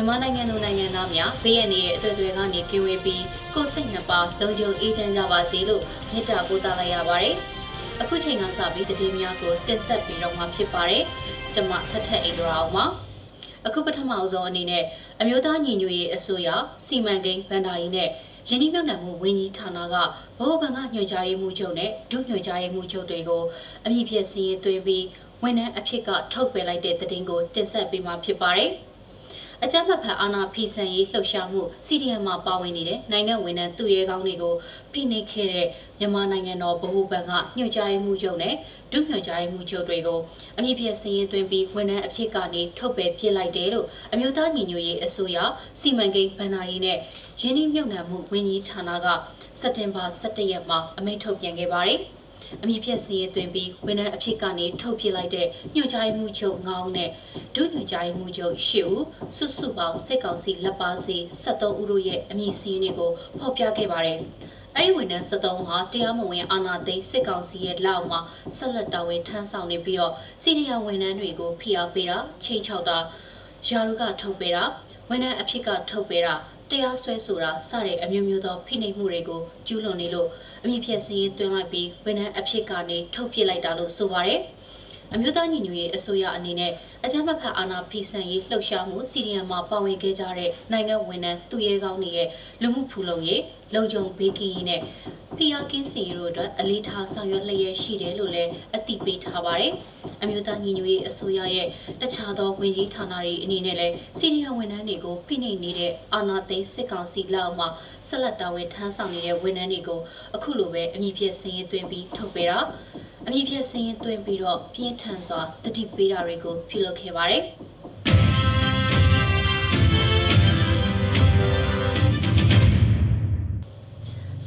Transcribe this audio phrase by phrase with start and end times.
[0.00, 7.34] မြန်မာနိုင်ငံသူနိုင်ငံသားများဘေးရန်ရဲ့အသွေးတွေကနေကင်းဝေးပြီးကိုယ်စိတ်နှစ်ပါးလုံခြုံအေးချမ်းကြပါစေလို့မေတ္တာပို့သလိုက်ရပါတယ်။
[8.00, 11.04] အခုချိန်ကစပြီးတည်င်းများကိုတင်ဆက်ပြီးတော့မှာဖြစ်ပါတယ်။
[11.54, 12.84] ကျွန်မထထအိန္ဒရာအောင်ပါ။
[13.66, 14.84] အခုပထမဆုံးအနေနဲ့
[15.20, 16.48] အမျိုးသားညီညွတ်ရေးအစိုးရ
[16.86, 18.08] စီမံကိန်းဗန်ဒါရီနဲ့
[18.48, 20.04] ယင်းနှိမ့်မြုပ်နှံမှုဝန်ကြီးဌာနကဗ
[20.38, 23.42] ဟိုဘဏ်ကညွှန်ကြားရေးမှူးချုပ်နဲ့ဒုညွှန်ကြားရေးမှူးချုပ်တွေကို
[23.84, 25.04] အမည်ဖြစ်စည်းရင်သွင်းပြီး
[25.42, 28.72] ဝန်ထမ်းအဖြစ်ကထုတ်ပယ်လိုက်တဲ့တည်င်းကိုတင်ဆက်ပေးမှာဖြစ်ပါတယ်။
[29.64, 34.54] အကြမ်းဖက်ဖန်အာဏာဖီဆန်ရေးလှုပ်ရှားမှု CDM မှာပါဝင်နေတဲ့နိုင်ငံဝန်ထမ်းသူရဲကောင်းတွေကို
[34.92, 35.66] ဖိနှိပ်ခဲ့တဲ့
[35.98, 38.54] မြန်မာနိုင်ငံတော်ဗဟိုဘဏ်ကညွှန်ကြားရေးမှူးချုပ်နဲ့
[38.92, 40.18] ဒုညွှန်ကြားရေးမှူးချုပ်တွေကို
[40.56, 45.38] အမည်ပြစည်ရင်သွင်းပြီးဝန်ထမ်းအဖြစ်ကနေထုတ်ပယ်ပြစ်လိုက်တယ်လို့အမျိုးသားညီညွတ်ရေးအစိုးရ
[45.80, 46.98] စီမံကိန်းဗဏ္ဍာရေးနဲ့
[47.40, 49.06] ရင်းနှီးမြှုပ်နှံမှုဝန်ကြီးဌာနက
[49.60, 52.00] စက်တင်ဘာ17ရက်မှာအမိန့်ထုတ်ပြန်ခဲ့ပါတယ်။
[52.62, 57.10] အမည်ဖြတ်စီရင်သွင်းပြီးဝန်ထမ်းအဖြစ်ကနေထုတ်ပြလိုက်တဲ့ညွှန်ကြားမှုချုပ်9ဦးနဲ့
[57.54, 59.04] ဒုညွှန်ကြားမှုချုပ်10ဦး
[59.36, 64.20] စုစုပေါင်းစစ်ကောင်စီလက်ပါစီ73ဦးတို့ရဲ့အမည်စီရင်တွေကိုဖော်ပြခဲ့ပါတယ်။
[64.76, 68.20] အဲ့ဒီဝန်ထမ်း73ဟာတရားမဝင်အာဏာသိမ်းစစ်ကောင်စီရဲ့လက်အောက်မှာ
[68.56, 70.12] ဆက်လက်တာဝန်ထမ်းဆောင်နေပြီးတော့
[70.42, 72.98] စီရီယာဝန်ထမ်းတွေကိုဖိအားပေးတာချိန်ချောက်တာ
[73.68, 74.64] ယာရုကထုတ်ပေးတာ
[75.08, 76.34] ဝန်ထမ်းအဖြစ်ကထုတ်ပေးတာ
[76.70, 80.28] တရားစွဲဆိုတာစတဲ့အမျိုးမျိုးသောဖိနှိပ်မှုတွေကိုကျူးလွန်နေလို့
[80.64, 84.40] အမြင့်ဖြတ်စည်းရင်တွင်းလိုက်ပြီးဝန်ထမ်းအဖြစ်ကနေထုတ်ပြစ်လိုက်တာလို့ဆိုပါတယ်။
[85.14, 86.72] အမျိုးသားညီညွတ်ရေးအစိုးရအနေနဲ့
[87.04, 92.28] အကြမ်းဖက်ဖက်အာဏာဖီဆန်ရေးလှုပ်ရှားမှုစီရီယံမှာပါဝင်ခဲ့ကြတဲ့နိုင်ငံဝန်ထမ်းသူရဲကောင်းတွေရဲ့
[92.62, 93.42] လူမှုဖူလုံရေး
[93.74, 94.80] လုံခြုံဘေးကင်းရေးနဲ့
[95.36, 99.72] ဖိအားကင်းစီတို့အတွက်အလေးထားဆောင်ရွက်လျက်ရှိတယ်လို့လည်းအသိပေးထားပါတယ်။
[100.22, 101.68] အမျိုးသားညီညွတ်ရေးအစိုးရရဲ့
[102.00, 107.68] တခြားသောဝန်ကြီးဌာနတွေအနေနဲ့လည်းစီရီယံဝန်ထမ်းတွေကိုဖိနှိပ်နေတဲ့အာဏာသိမ်းစစ်ကောင်စီလက်အောက်မှာ
[108.08, 110.00] ဆက်လက်တာဝန်ထမ်းဆောင်နေတဲ့ဝန်ထမ်းတွေကို
[110.34, 112.58] အခုလိုပဲအမည်ပြစင်ရင်သွင်းပြီးထုတ်ပေးတာ
[113.26, 117.44] အမည်ပြစင်ရင်သွင်းပြီးတော့ပြင်းထန်စွာတတိပေးတာတွေကိုပြုလုပ်ခဲ့ပါတယ်။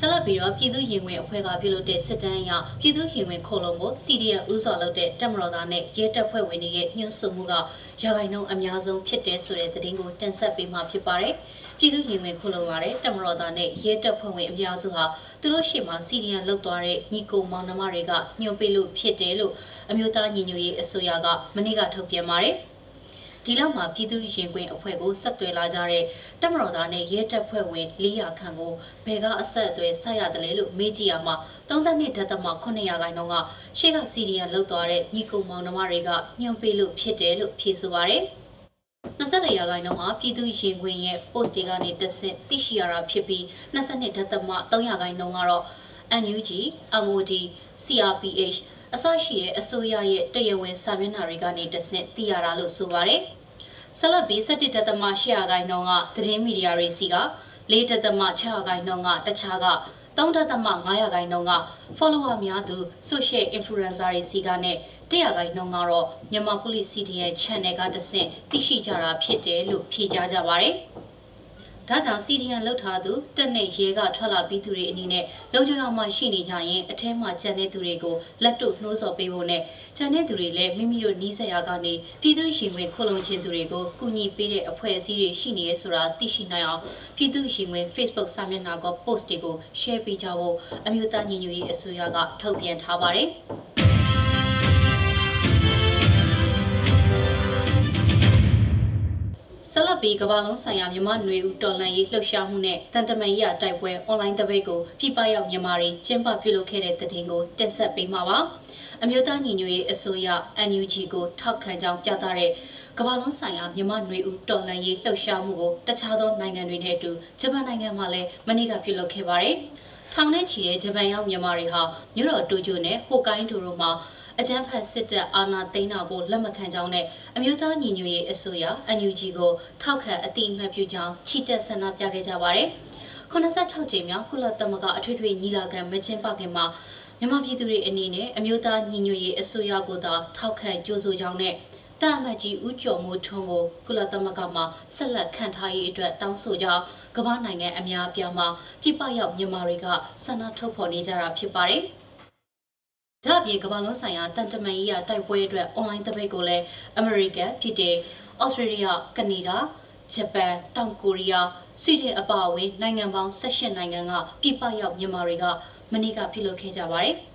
[0.06, 7.60] ဆက်လက်ပြီးတော့ပြည်သူရင်ဝင်အဖွဲ့ကပြုလုပ်တဲ့စစ်တမ်းအရပြည်သူရင်ဝင်ခုံလုံးကို CDN ဥစွာလုပ်တဲ့တက်မတော်သားနဲ့ရဲတပ်ဖွဲ့ဝင်တွေရဲ့ညှို့ဆိုမှုကရာ
[8.18, 11.34] ဂိုင်နှုန်းအများဆုံးဖြစ်တဲ့ဆိုတဲ့သတင်းကိုတင်ဆက်ပေးမှာဖြစ်ပါတယ်။
[11.80, 15.04] ပြည်သူရင်ဝင်ခုံလုံးလာတဲ့တက်မတော်သားနဲ့ရဲတပ်ဖွဲ့ဝင်အများစုဟာ
[15.42, 19.54] သူတို့ရှေ့မှာ CDN လုတ်သွားတဲ့ညီကိုမောင်နှမတွေကညှို့ပေးလို့ဖြစ်တယ်လို့
[19.92, 22.58] အမျိုးသားညီညွတ်ရေးအစိုးရကမနေ့ကထုတ်ပြန်ပါတယ်။
[23.46, 26.04] ဒီလောက်မှာပြည်သူရင်ခွင်အဖွဲ့ကိုဆက်သွယ်လာကြတဲ့
[26.42, 28.72] တပ်မတော်သားနဲ့ရဲတပ်ဖွဲ့ဝင်400ခန့်ကို
[29.06, 31.36] ဘယ်ကအဆက်အသွယ်ဆက်ရတယ်လဲလို့မေးကြည့်ရမှာ
[31.70, 32.76] 32ဒသမ900ခိုင်
[33.18, 33.36] နှုန်းက
[33.80, 36.10] ရှေ့ကစီဒီယန်လောက်သွားတဲ့ညီကုမောင်နှမတွေက
[36.42, 38.24] ညှို့ပေးလို့ဖြစ်တယ်လို့ဖြေဆိုပါရယ်
[39.20, 43.44] 24ရာခိုင်နှုန်းဟာပြည်သူရင်ခွင်ရဲ့ post တွေကနေတက်ဆက်သိရှိရတာဖြစ်ပြီး
[43.74, 45.64] 22ဒသမ300ရာခိုင်နှုန်းကတော့
[46.24, 46.52] NUG,
[47.04, 47.32] MOD,
[47.84, 48.58] CRPH
[48.96, 53.22] အစရှိတဲ့အစိုးရရဲ့တရားဝင်စာမျက်နှာတွေကနေတဆင့်သိရတာလို့ဆိုပါတယ်။
[54.00, 57.16] ဆက်လက်ပြီး17ဒသမ8ရာခိုင်နှုန်းကသတင်းမီဒီယာတွေစီက
[57.72, 59.68] 4ဒသမ6ရာခိုင်နှုန်းကတခြားက
[60.18, 61.54] 3ဒသမ9ရာခိုင်နှုန်းက
[61.98, 62.78] follower များသူ
[63.10, 64.78] social influencer တွေစီကနဲ့
[65.10, 70.76] 1ရာခိုင်နှုန်းကတော့မြန်မာ police CDN channel ကတဆင့်သိရှိကြတာဖြစ်တယ်လို့ဖြေကြားကြပါတယ်။
[71.90, 79.62] ဒါကြောင့် CDN လောက်ထားသူတက်နဲ့ရဲကထွက်လာပြီးသူတွေအနေနဲ့လုံခြုံအောင်မှရှိနေကြရင်အထဲမှာကြံတဲ့သူတွေကိုလက်တို့နှိုးဆော်ပေးဖို့နဲ့
[79.98, 86.82] ကြံတဲ့သူတွေလည်းမိမိတို့နီးစပ်ရာကနေပြည်သူရင်ဝင်ခုလုံခြင်းသူတွေကိုကူညီပေးတဲ့အဖွဲ့အစည်းတွေရှိနေရဆိုတာသိရှိနိုင်အောင်
[87.18, 90.56] ပြည်သူရင်ဝင် Facebook စာမျက်နှာက post တွေကို share ပေးကြဖို့
[90.86, 93.30] အမျိုးသားညီညွတ်ရေးအစိုးရကထုတ်ပြန်ထားပါတယ်။
[100.04, 108.38] ပြီးကမ္ဘာလုံးဆိုင်ရာမြန်မာနွေဦးတော်လှန်ရေးလှုပ်ရှားမှုနဲ့တန်တမန်ရတိုက်ပွဲအွန်လိုင်းတပိတ်ကိုပြပရောက်မြန်မာတွေကျင်းပပြုလုပ်ခဲ့တဲ့တဲ့တင်ကိုတင်ဆက်ပေးမှာပါ
[109.04, 110.28] အမျိုးသားညီညွတ်ရေးအစိုးရ
[110.70, 112.50] NUG ကိုထောက်ခံကြောင်းပြသတဲ့
[112.98, 119.56] ကမ္ဘာလုံးဆိုင်ရာမြန်မာနွေဦးတော်လှန်ရေးလှုပ်ရှားမှုကိုတခြားသောနိုင်ငံတွေနဲ့အတူဂျပန်နိုင်ငံမှလည်းမနေ့ကပြုလုပ်ခဲ့ပါတယ်။
[120.14, 121.82] ထောင်နဲ့ချီတဲ့ဂျပန်ရောက်မြန်မာတွေဟာ
[122.16, 123.92] မြို့တော်တိုကျိုနဲ့ဟိုကိုင်းတိုတို့မှာ
[124.40, 128.66] အကြမ်းဖက်စစ်တပ်အာဏာသိမ်းတာကိုလက်မခံကြောင်းနဲ့အမျိုးသားညီညွတ်ရေးအစိုးရ
[128.98, 129.52] NUG ကို
[129.82, 132.68] ထောက်ခံအတိအမှတ်ပြုကြောင်းချီတက်ဆန္ဒပြခဲ့ကြပါတယ်။
[133.34, 136.66] 86ကြိမ်မြောက်ကုလသမဂ္ဂအထွေထွေညီလာခံမကျင်းပခင်မှာ
[137.20, 141.54] မြန်မာပြည်သူတွေအနေနဲ့အမျိုးသားညီညွတ်ရေးအစိုးရကိုသာထောက်ခံကြိုးဆိုကြောင်းနဲ့
[142.02, 144.62] တာမတ်ကြီးဦးကျော်မိုးထွန်းကိုကုလသမဂ္ဂမှ
[144.96, 146.82] ဆက်လက်ခံထားရေးအတွက်တောင်းဆိုကြောင်း
[147.18, 148.48] ကမ္ဘာနိုင်ငံအများအပြားမှာ
[148.82, 149.88] ပြပရောက်မြန်မာတွေက
[150.24, 151.84] ဆန္ဒထုတ်ဖော်နေကြတာဖြစ်ပါတယ်။
[153.26, 156.64] ဒါအပြင်ကမ္ဘာလုံးဆိုင်ရာတန်တမန်ရေးရတိုက်ပွဲအတွက်အွန်လိုင်းသပိတ်ကိုလည်း
[156.98, 157.96] အမေရိကန်ဖြစ်တဲ့
[158.44, 158.88] ဩစတြေးလျ
[159.18, 159.58] ကနေဒါ
[160.14, 161.48] ဂျပန်တောင်ကိုရီးယား
[161.82, 165.46] ဆွီဒင်အပါအဝင်နိုင်ငံပေါင်း18နိုင်ငံကပြည်ပရောက်မြန်မာတွေက
[165.92, 167.16] မနေ့ကပြုလုပ်ခဲ့ကြပါတယ်။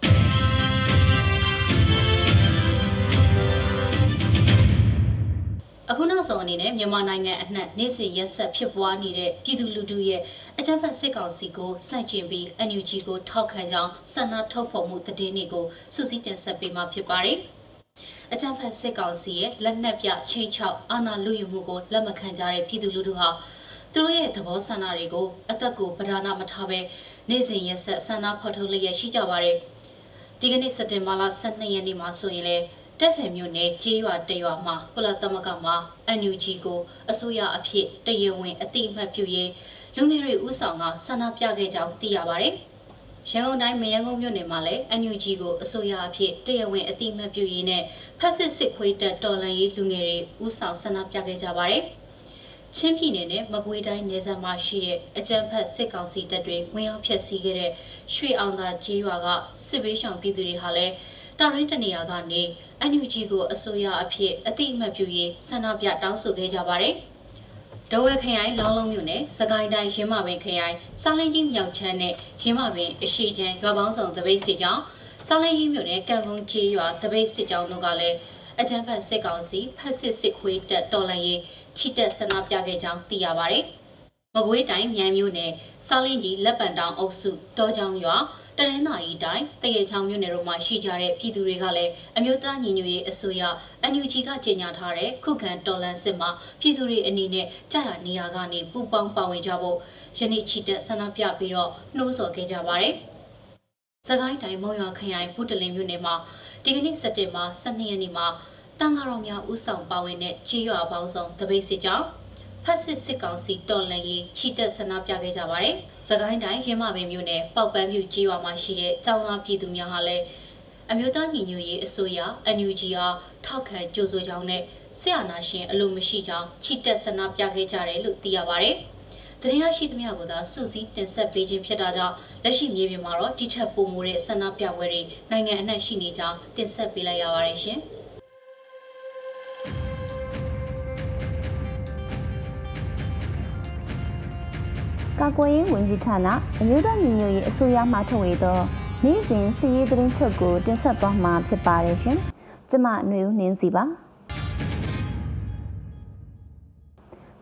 [5.93, 10.21] အခုနောက်ဆုံးအနေနဲ့မြန်မာနိုင်ငံအနှံ့နေ့စဉ်ရက်ဆက်ဖြစ်ပွားနေတဲ့ပြည်သူလူထုရဲ့
[10.59, 15.65] အကြမ်းဖက်စစ်ကောင်စီကိုစန့်ကျင်ပြီး NUG ကိုထောက်ခံကြောင်းဆန္ဒထုတ်ဖော်မှုသတင်းတွေကို
[15.95, 17.39] စုစည်းတင်ဆက်ပေးမှာဖြစ်ပါတယ်။
[18.33, 23.29] အကြမ်းဖက်စစ်ကောင်စီရဲ့လက်နက်ပြချိန်ချောက်အာဏာလုယူမှုကိုလက်မခံကြတဲ့ပြည်သူလူထုဟာ
[23.93, 26.81] သူတို့ရဲ့သဘောဆန္ဒတွေကိုအသက်ကိုပဓာနာမထားဘဲ
[27.31, 29.57] နေ့စဉ်ရက်ဆက်ဆန္ဒဖော်ထုတ်လျက်ရှိကြပါတယ်။
[30.41, 32.65] ဒီကနေ့စက်တင်ဘာလ12ရက်နေ့မှာဆိုရင်လည်း
[33.01, 35.77] တက်ဆယ်မြို့နယ်ကြေးရွာတရွာမှာကုလသမဂ္ဂမှာ
[36.19, 36.81] NUG ကို
[37.11, 39.51] အစိုးရအဖြစ်တရဝင်အတိအမှတ်ပြုရေး
[39.97, 42.55] လူငယ်တွေဥဆောင်ကဆန္ဒပြခဲ့ကြောင်းသိရပါတယ်။
[43.31, 47.83] ရန်ကုန်တိုင်းမရန်ကုန်မြို့နယ်မှာလည်း NUG ကိုအစိုးရအဖြစ်တရဝင်အတိအမှတ်ပြုရေးနဲ့
[48.19, 51.83] ဖက်စစ်စစ်ခွေးတပ်တော်လှန်ရေးလူငယ်တွေဥဆောင်ဆန္ဒပြခဲ့ကြပါတယ်။
[52.77, 57.71] ချင်းပြည်နယ်နဲ့မကွေးတိုင်းနယ်စပ်မှာရှိတဲ့အကြမ်းဖက်စစ်ကောင်စီတပ်တွေဝင်ရောက်ဖျက်ဆီးခဲ့တဲ့
[58.15, 59.27] ရွှေအောင်သာကျေးရွာက
[59.67, 60.95] စစ်ဘေးရှောင်ပြည်သူတွေဟာလည်း
[61.41, 62.43] တာရင်းတနေရာကနေ
[62.91, 66.95] NUG ကိုအစိုးရအဖြစ်အတိအမှတ်ပြုရေးဆန္ဒပြတောင်းဆိုခဲ့ကြပါတယ်။
[67.91, 74.83] ဒဝဲခရိုင်လောင်းလုံးမြို့နယ်စကိုင်းတိုင်းရင်းမပင်ခရိုင်စားလင်းကြီးမြောက်ချမ်းနဲ့ရင်းမပင်အရှိချမ်းရွာပေါင်းစုံတပိတ်စစ်ကြောင်း
[75.29, 78.17] စားလင်းကြီးမြို့နယ်ကံကုန်းကျေးရွာတပိတ်စစ်ကြောင်းတို့ကလည်း
[78.61, 81.41] အကြမ်းဖက်စစ်ကောင်စီဖက်စစ်စစ်ခွေးတက်တော်လှန်ရေး
[81.79, 83.65] ချီတက်ဆန္ဒပြခဲ့ကြောင်းသိရပါတယ်။
[84.35, 85.53] မကွေးတိုင်းမြိုင်မြို့နယ်
[85.87, 88.17] စားလင်းကြီးလက်ပံတောင်အုပ်စုတောချောင်းရွာ
[88.61, 93.43] တနင်္သာရီတိုင်းတရေချောင်းမြို့နယ်တို့မှာရှိကြတဲ့ပြည်သူတွေကလည်းအမျိုးသားညီညွတ်ရေးအစိုးရ
[93.93, 99.77] NUG ကကြေညာထားတဲ့ခုခံတော်လှန်စစ်မှာပြည်သူတွေအနေနဲ့ကြာရနေရာကနေပူပေါင်းပါဝင်ကြဖို့
[100.19, 102.95] ယနေ့ချီတက်ဆန္ဒပြပြီးတော့နှိုးဆော်ခဲ့ကြပါတယ်။
[104.09, 106.15] စကိုင်းတိုင်းမုံရွာခရိုင်ဘုတလင်မြို့နယ်မှာ
[106.65, 108.27] ဒီကနေ့စက်တင်ဘာ12ရက်နေ့မှာ
[108.81, 112.07] တန်ဃာတော်များဥဆောင်ပါဝင်တဲ့ကြေးရွာပေါင်းစုံတပိတ်စစ်ကြောင်း
[112.69, 115.75] ဖက်စစ်စစ်ကောင်စီတော်လှန်ရေးချီတက်ဆန္ဒပြခဲ့ကြပါတယ်။
[116.09, 120.25] သခိုင်းတိုင်းရင်းမပင်မြို့နယ်ပောက်ပန်းမြို့ကြီးရွာမှာရှိတဲ့ကျောင်းသားပြည်သူများဟာလည်း
[120.91, 122.19] အမျိုးသားညီညွတ်ရေးအစိုးရ
[122.57, 124.63] NUG အားထောက်ခံကြိုးဆိုကြောင်းနဲ့
[125.01, 128.75] ဆရာနာရှင်အလိုမရှိကြောင်းချီတက်ဆန္ဒပြခဲ့ကြတယ်လို့သိရပါတယ်။
[129.43, 137.81] သတင်းရရှိသမျှကိုသာစုစည်းတင်ဆက်ပေးခြင်းဖြစ်တာကြောင့်လက်ရှိမြေပြင်မှာတော့ဒီထက်ပိုမိုတဲ့ဆန္ဒပြပွဲတွေနိုင်ငံအနှံ့ရှိနေကြောင်းတင်ဆက်ပေးလိုက်ရပါတယ်ရှင်။
[145.23, 146.29] ကာကွယ်ရေးဝန်ကြီးဌာန
[146.61, 148.59] အမျိုးသားညီညွတ်ရေးအစိုးရမှထုတ်ဝေသော
[149.05, 152.19] နေ့စဉ်စီရေးသတင်းချုပ်ကိုတင်ဆက်သွားမှာဖြစ်ပါတယ်ရှင်။
[152.71, 153.85] ကျမຫນွေဦးနှင်းစီပါ။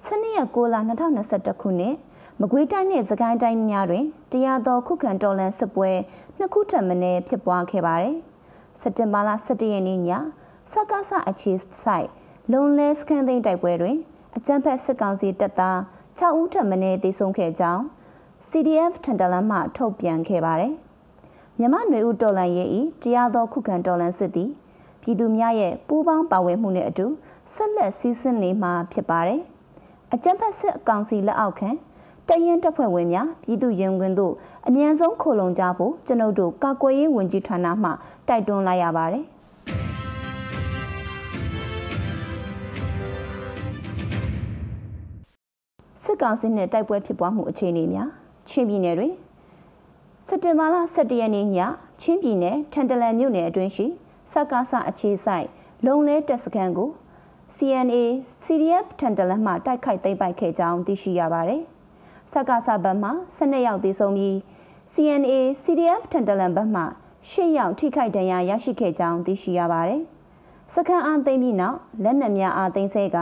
[0.05, 0.77] ဆနေ့ရက်6လ
[1.19, 1.95] 2021ခုနှစ်
[2.41, 5.91] မကွေးတိုင်းနဲ့စကိုင်းတိုင်းများတွင်တရားတော်ခုခံတော်လှန်စစ်ပွဲ
[6.39, 6.95] နှစ်ခုထပ်မံ
[7.29, 8.17] ဖြစ်ပွားခဲ့ပါတယ်။
[8.81, 10.11] စက်တင်ဘာလ17ရက်နေ့ည
[10.73, 11.53] စက္ကစအခြေ
[11.83, 12.09] ဆိုင်
[12.53, 13.97] လုံလဲစကန်သိန်းတိုက်ပွဲတွင်
[14.37, 15.79] အကြမ်းဖက်စစ်ကောင်စီတပ်သား
[16.18, 17.84] 6ဦးထပ်မံတေဆုံးခဲ့ကြောင်း
[18.50, 20.74] CDF ထန်တလန်မှထုတ်ပြန်ခဲ့ပါတယ်။
[21.60, 24.50] မြမနွေဦးတော်လန်ရေးဤတရားတော်ခုခံတော်လန်စစ်သည်
[25.02, 27.06] ပြည်သူများရဲ့ပူးပေါင်းပါဝင်မှုနဲ့အတူ
[27.54, 29.42] ဆက်လက်စည်းစင်းနေမှာဖြစ်ပါတယ်။
[30.14, 31.70] အကြံဖက်စစ်အကောင်စီလက်အောက်ခံ
[32.28, 34.34] တရင်တပ်ဖွဲ့ဝင်များပြည်သူရင်ခွင်တို့
[34.68, 37.90] အ мян ဆုံးခိုလုံကြဖို့ကျွန်ုပ်တို့ကာကွယ်ရေးဝန်ကြီးဌာနမှ
[38.28, 39.26] တိုက်တွန်းလိုက်ရပါတယ်။
[46.07, 48.09] စစ်ကောင်စီနဲ့တိုက်ပွဲဖြစ်ပွားမှုအခြေအနေများ
[48.49, 49.15] ချင်းပြည်နယ်တွင်
[50.27, 51.59] စက်တင်ဘာလ17ရက်နေ့ည
[52.01, 53.87] ချင်းပြည်နယ်ထန်တလန်မြို့နယ်အတွင်းရှိ
[54.33, 55.47] စက္ကားစအခြေဆိုင်
[55.87, 56.91] လုံလဲတပ်စခန်းကို
[57.55, 57.97] CNA
[58.45, 61.63] CDF ထန်တလန်မှတိုက်ခိုက်သိမ်းပိုက်ခဲ့ကြောင်းသိရှိရပါတယ်။
[62.33, 64.35] စက္ကားစဘက်မှ12ရောက်သေဆုံးပြီး
[64.93, 65.33] CNA
[65.63, 66.83] CDF ထန်တလန်ဘက်မှ
[67.31, 70.03] 10ရောက်ထိခိုက်ဒဏ်ရာရရှိခဲ့ကြောင်းသိရှိရပါတယ်။
[70.75, 73.19] စခန်းအားသိမ်းပြီးနောက်လက်နက်များအားသိမ်းဆဲက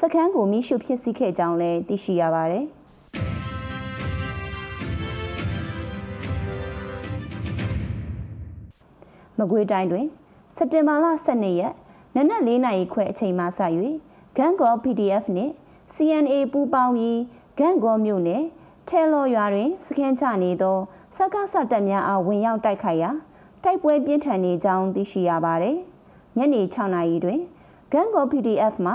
[0.00, 2.66] စခန်းကိုမိရှုဖြစ်စီခဲ့ကြောင်းလည်းသိရှိရပါတယ်။
[9.38, 10.06] မကွေးတိုင်းတွင်
[10.56, 11.74] စက်တင်ဘာလ12ရက်
[12.14, 13.60] နနက်၄နာရီခွဲအချိန်မှစ၍
[14.36, 15.52] ဂန်ကော PDF နှင့်
[15.94, 17.20] CNA ပူးပေါင်းပြီး
[17.58, 18.44] ဂန်ကောမြို့နယ်
[18.88, 20.78] ထဲလော်ရွာတွင်စခန်းချနေသော
[21.16, 23.10] စက္ကစတပ်များအားဝင်ရောက်တိုက်ခိုက်ရာ
[23.62, 25.76] တိုက်ပွဲပြင်းထန်နေကြောင်းသိရှိရပါသည်။
[26.36, 27.40] ညနေ6နာရီတွင်
[27.92, 28.94] ဂန်ကော PDF မှ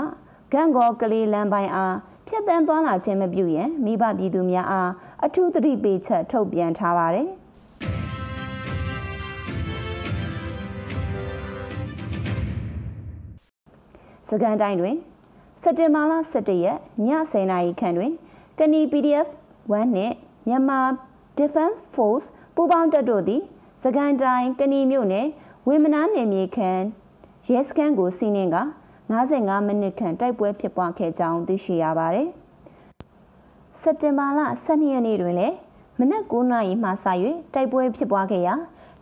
[0.52, 4.90] ဂန်ကောကလေးလမ်းပိုင်းအားဖြတ်တန်းသွားလာခြင်းမပြုရန်မိဘပြည်သူများအား
[5.24, 7.28] အထူးသတိပေးချက်ထုတ်ပြန်ထားပါတယ်။
[14.28, 14.96] စကန်တိုင်းတွင်
[15.62, 18.12] စက်တင်ဘာလ17ရက်ည10:00နာရီခန့်တွင်
[18.58, 19.28] ကနီ PDF
[19.72, 20.14] 1နှင့်
[20.48, 20.80] မြန်မာ
[21.38, 23.42] Defense Force ပူးပေါင်းတပ်တို့သည်
[23.82, 25.26] စကန်တိုင်းကနီမြို့နယ်
[25.66, 26.82] ဝေမနာနယ်မြေခန့်
[27.48, 28.56] ရဲစခန်းကိုစီးနှင်က
[29.10, 32.28] 55မိနစ်ခန့်တိုက်ပွဲဖြစ်ပွားခဲ့ကြောင်းသိရှိရပါတယ်။
[33.80, 35.56] စက်တင်ဘာလ12ရက်နေ့တွင်လည်း
[35.98, 37.06] မနက်9:00နာရီမှစ၍
[37.54, 38.54] တိုက်ပွဲဖြစ်ပွားခဲ့ရာ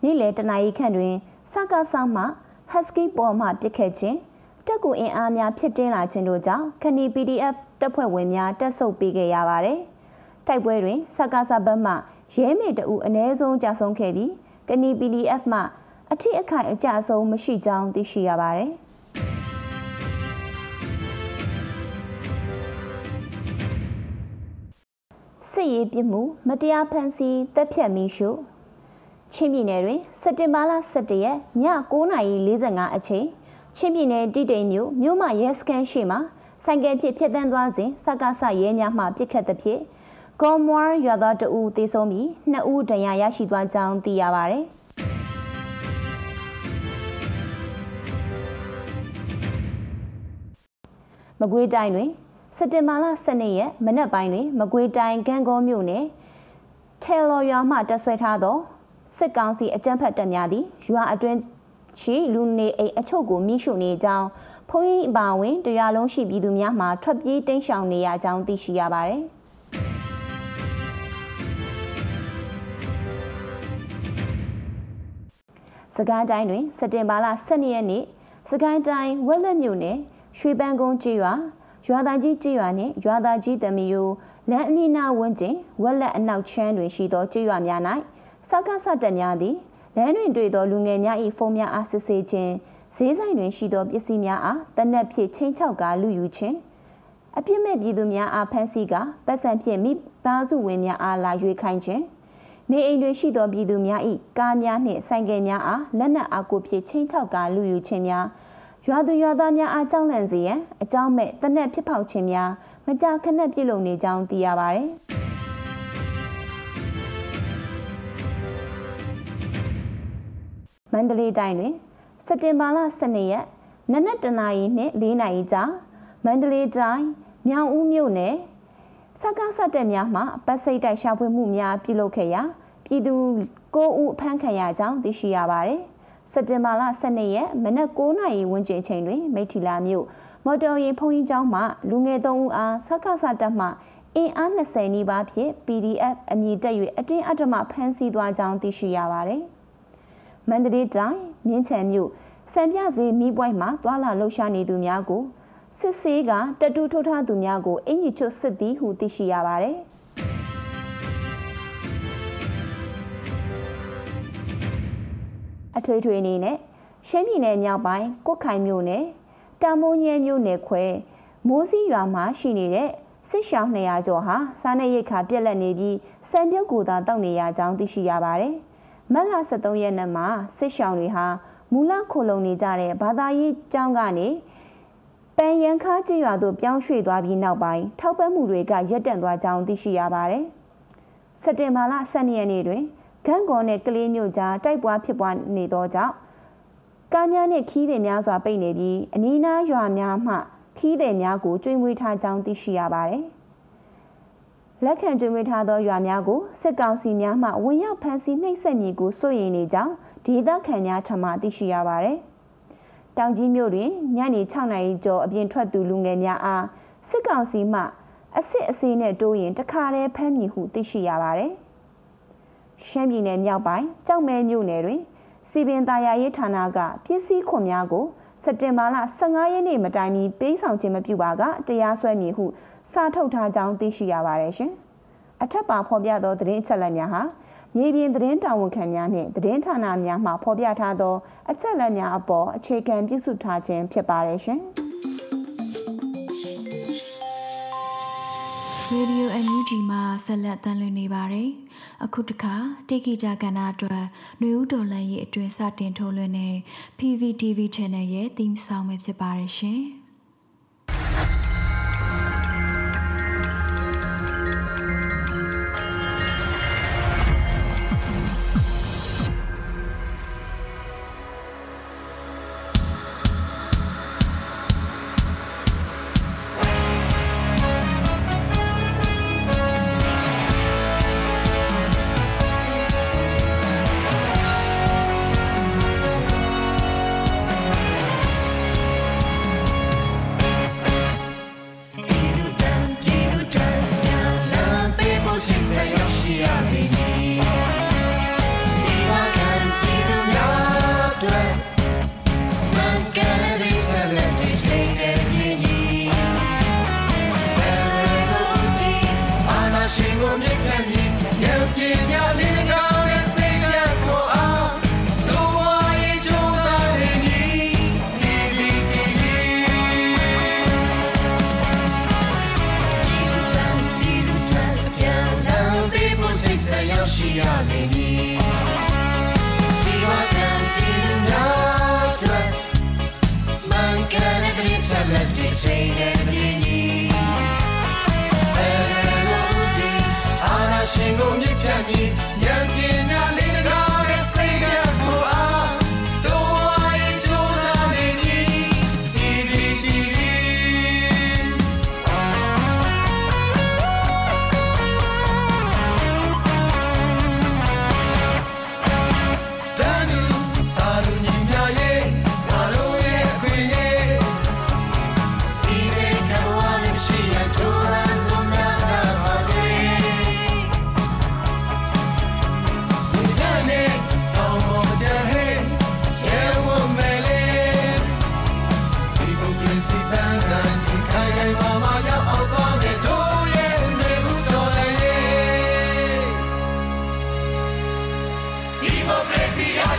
[0.02, 1.14] နေ့လယ်တနာရီခန့်တွင်
[1.52, 2.24] စကားဆောင်မှ
[2.72, 4.18] Husky ပေါ်မှပစ်ခတ်ခြင်း
[4.66, 9.78] တက်ကူအင်အားများဖြစ်တင်းလာခြင်းတို့ကြောင့်ခဏီ PDF တပ်ဖွဲ့ဝင်များတက်ဆုပ်ပေးခဲ့ရပါတယ်။
[10.46, 11.92] တိုက်ပွဲတွင်စကားဆဘတ်မှ
[12.34, 14.30] ရဲမေတအူအ ਨੇ ဆုံးကြာဆုံးခဲ့ပြီး
[14.68, 15.60] ကဏီ PDF မှ
[16.12, 18.72] အထိအခိုက်အကျဆုံးမရှိကြောင်းသိရှိရပါတယ်။
[25.58, 28.30] စစ်ရေးပြမှုမတရားဖန်ဆီးတပ်ဖြတ်မိရှု
[29.32, 31.64] ချင်းပြည်နယ်တွင်စက်တင်ဘာလ17ရက်ည
[32.32, 33.26] 9:45အချိန်
[33.76, 36.18] ချင်းပြည်နယ်တိတိမ်မြို့မြို့မရဲစခန်းရှိမှာ
[36.64, 39.80] ဆိုင်ကယ်ဖြင့်ဖျက်ဆီးသွားစဉ်စကားဆရဲများမှပြစ်ခတ်သဖြင့်
[40.42, 44.56] ကော်မွားရွာသားတဦးသေဆုံးပြီးနှစ်ဦးဒဏ်ရာရရှိသွားကြောင်းသိရပါဗျ။
[51.40, 52.10] မကွေးတိုင်းတွင်
[52.60, 56.04] စက်တင်ဘာလ12ရက်မနက်ပိုင်းတွင် မကွေးတိုင်းကံကောမြို့နယ်
[57.02, 58.56] ထဲလော်ရွာမှတက်ဆွဲထားသော
[59.16, 61.38] စစ်ကောင်စီအကြမ်းဖက်တပ်များသည်ရွာအတွင်း
[62.00, 64.26] ရှိလူနေအိမ်အချို့ကိုမိရှုနေကြောင်း
[64.68, 69.22] ဖုန်းကြီးပါဝင်တရားလုံးရှိပြည်သူများမှထွက်ပြေးတိမ်းရှောင်နေရကြောင်းသိရှိရပါတယ်။
[75.96, 78.02] စကိုင်းတိုင်းတွင်စက်တင်ဘာလ12ရက်နေ့
[78.50, 79.98] စကိုင်းတိုင်းဝက်လက်မြို့နယ်
[80.38, 81.34] ရွှေပန်းကုန်းကျေးရွာ
[81.86, 84.08] ရွာသားကြီးကျေးရွာနှင့်ရွာသားကြီးတမီယို
[84.50, 87.80] လမ်းအနီးနားဝန်းကျင်ဝက်လက်အနောက်ချမ်းတွင်ရှိသောကျေးရွာများ၌
[88.48, 89.56] စကားဆတ်တပ်များသည်
[89.96, 92.52] လမ်းတွင်တွေ့သောလူငယ်များ၏ဖုန်းများအားစစ်ဆေးခြင်း
[92.96, 96.56] ဈေးဆိုင်တွင်ရှိသောပစ္စည်းများအားတနက်ဖြင့်ချင်းချောက်ကလူယူခြင်း
[97.38, 98.94] အပြစ်မဲ့ပြည်သူများအားဖမ်းဆီးက
[99.26, 99.92] ပတ်စံဖြင့်မိ
[100.24, 102.02] သားစုဝင်များအားလာရွေးခိုင်းခြင်း
[102.70, 104.00] နေအိမ်တွင်ရှိသောပြည်သူများ၏
[104.38, 108.24] ကားများနှင့်ဆိုင်ကယ်များအားလက်နက်အားကိုဖြင့်ချင်းချောက်ကလူယူခြင်းများ
[108.86, 112.50] ရွာသူရွာသားများအားကြောက်လန့်စေရန်အကြောင်းမဲ့တနက်ဖြစ်ပေါက်ခြင်းများ
[112.86, 114.88] မကြာခဏပြုလုပ်နေကြောင်းသိရပါသည်
[120.92, 121.74] မန္တလေးတိုင်းတွင်
[122.26, 123.44] စက်တင်ဘာလ12ရက်
[123.92, 125.62] နနက်တနာရီနှင့်4နာရီကြာ
[126.24, 127.06] မန္တလေးတိုင်း
[127.48, 128.36] မြောင်ဦးမြို့နယ်
[129.20, 132.42] စကားဆက်တဲ့များမှပတ်စိတ်တိုက်ရှာဖွေမှုများပြုလုပ်ခဲ့ရာ
[132.84, 133.14] ပြည်သူ
[133.74, 135.82] 9ဦးအဖမ်းခံရကြောင်းသိရှိရပါတယ်။
[136.32, 140.04] စက်တင်ဘာလ12ရက်မနက်9နာရီဝန်းကျင်ချိန်တွင်မိထီလာမြို့
[140.44, 143.66] မော်တော်ယာဉ်ဖုန်ကြီးကျောင်းမှလူငယ်3ဦးအားစကားဆက်တက်မှ
[144.16, 149.42] အင်အား20နီးပါးဖြင့် PDF အမည်တက်၍အတင်းအဓမ္မဖမ်းဆီးသွားကြောင်းသိရှိရပါတယ်။
[150.48, 152.08] မန္တလေးတိုင်းမြင်းချံမြို့
[152.52, 155.22] စံပြစေမိပွိုင်းမှာသွာလာလှုပ်ရှားနေသူများကို
[155.78, 159.78] စစ်ဆေးကတတူထိုးထားသူများကိုအင်ကြီးချွတ်စစ်သည်ဟုသိရှိရပါတယ်။
[165.78, 166.56] အထွေထွေအနေနဲ့
[167.08, 169.04] ရှမ်းပြည်နယ်မြောက်ပိုင်းကုတ်ခိုင်မြို့နယ်
[169.62, 170.84] တာမိုးညဲမြို့နယ်ခွဲ
[171.48, 172.90] မိုးစီရွာမှာရှိနေတဲ့
[173.28, 175.96] စစ်ရှောင်း200ကျော်ဟာစားနပ်ရိက္ခာပြက်လက်နေပြီး
[176.30, 178.54] စံပြုတ်ကိုသာတောက်နေရကြောင်းသိရှိရပါတယ်။
[179.12, 180.26] မတ်လ23ရက်နေ့မှာ
[180.58, 181.26] စစ်ရှောင်းတွေဟာ
[181.72, 184.28] မူလခိုလုံနေကြတဲ့ဘာသာရေးကျောင်းကနေ
[185.36, 190.44] ပန်ရန်ခါကြေးရွာသို့ပြောင်းရွှေ့သွားပြီးနောက်ပိုင်းထောက်ပံ့မှုတွေကရပ်တန့်သွားကြောင်းသိရှိရပါတယ်။
[191.42, 192.82] စက်တင်ဘာလ12ရက်နေ့တွင်
[193.28, 196.14] ဂန့်ကော်နဲ့ကလေးမျိုးကြားတိုက်ပွဲဖြစ်ပွားနေသောကြောင့်
[197.12, 200.34] ကားများနှင့်ခီးသည်များစွာပိတ်နေပြီးအနီးနားရွာများမှ
[200.78, 203.24] ခီးသည်များကိုကျွေးမွေးထားကြောင်းသိရှိရပါတယ်။
[204.84, 209.92] လက်ခံကျွေးမွေးထားသောရွာများကိုစစ်ကောင်စီများမှဝင်ရောက်ဖမ်းဆီးနှိပ်စက်မည်ကိုစိုးရိမ်နေကြောင်း
[210.26, 212.18] ဒေသခံများထံမှသိရှိရပါတယ်။
[213.16, 216.64] တောင်ကြီးမြို့တွင်ညနေ6နာရီကျော်အပြင်ထွက်သူလူငယ်များအား
[217.08, 217.80] စစ်ကောင်စီမှ
[218.36, 221.52] အစ်စ်အစေးနဲ့တိုးရင်တခါတည်းဖမ်းမိဟုသိရှိရပါတယ်။
[222.86, 225.00] ရှမ်းပြည်နယ်မြောက်ပိုင်းကြောက်မဲမြို့နယ်တွင်
[225.48, 228.04] စီပင်တာယာရေးဌာနကပစ္စည်းခွန်များကို
[228.44, 232.44] စက်တင်ဘာလ15ရက်နေ့မတိုင်မီပေးဆောင်ခြင်းမပြုပါကတရားစွဲမည်ဟု
[232.92, 234.72] စာထုတ်ထားကြောင်းသိရှိရပါတယ်ရှင်။
[235.42, 237.22] အထက်ပါဖော်ပြသောသတင်းအချက်အလက်များဟာ
[237.76, 241.14] မြေပြင်သတင်းတာဝန်ခံများနှင့်သတင်းဌာနများမှဖော်ပြထားသော
[241.50, 244.60] အချက်အလက်များအပေါ်အခြေခံပြုစုထားခြင်းဖြစ်ပါတယ်ရှင်။
[248.90, 251.50] ရေဒီယို NUG မှာဆက်လက်တမ်းလွှင့်နေပါတယ်။
[252.04, 252.54] အခုတခါ
[252.88, 254.04] တိခိတာကဏ္ဍအတွက်
[254.38, 256.56] ຫນွေဦးတော်လန်ရဲ့အတွင်စတင်ထုတ်လွှင့်တဲ့
[256.98, 259.82] PVTV Channel ရဲ့ theme song ပဲဖြစ်ပါတယ်ရှင်။။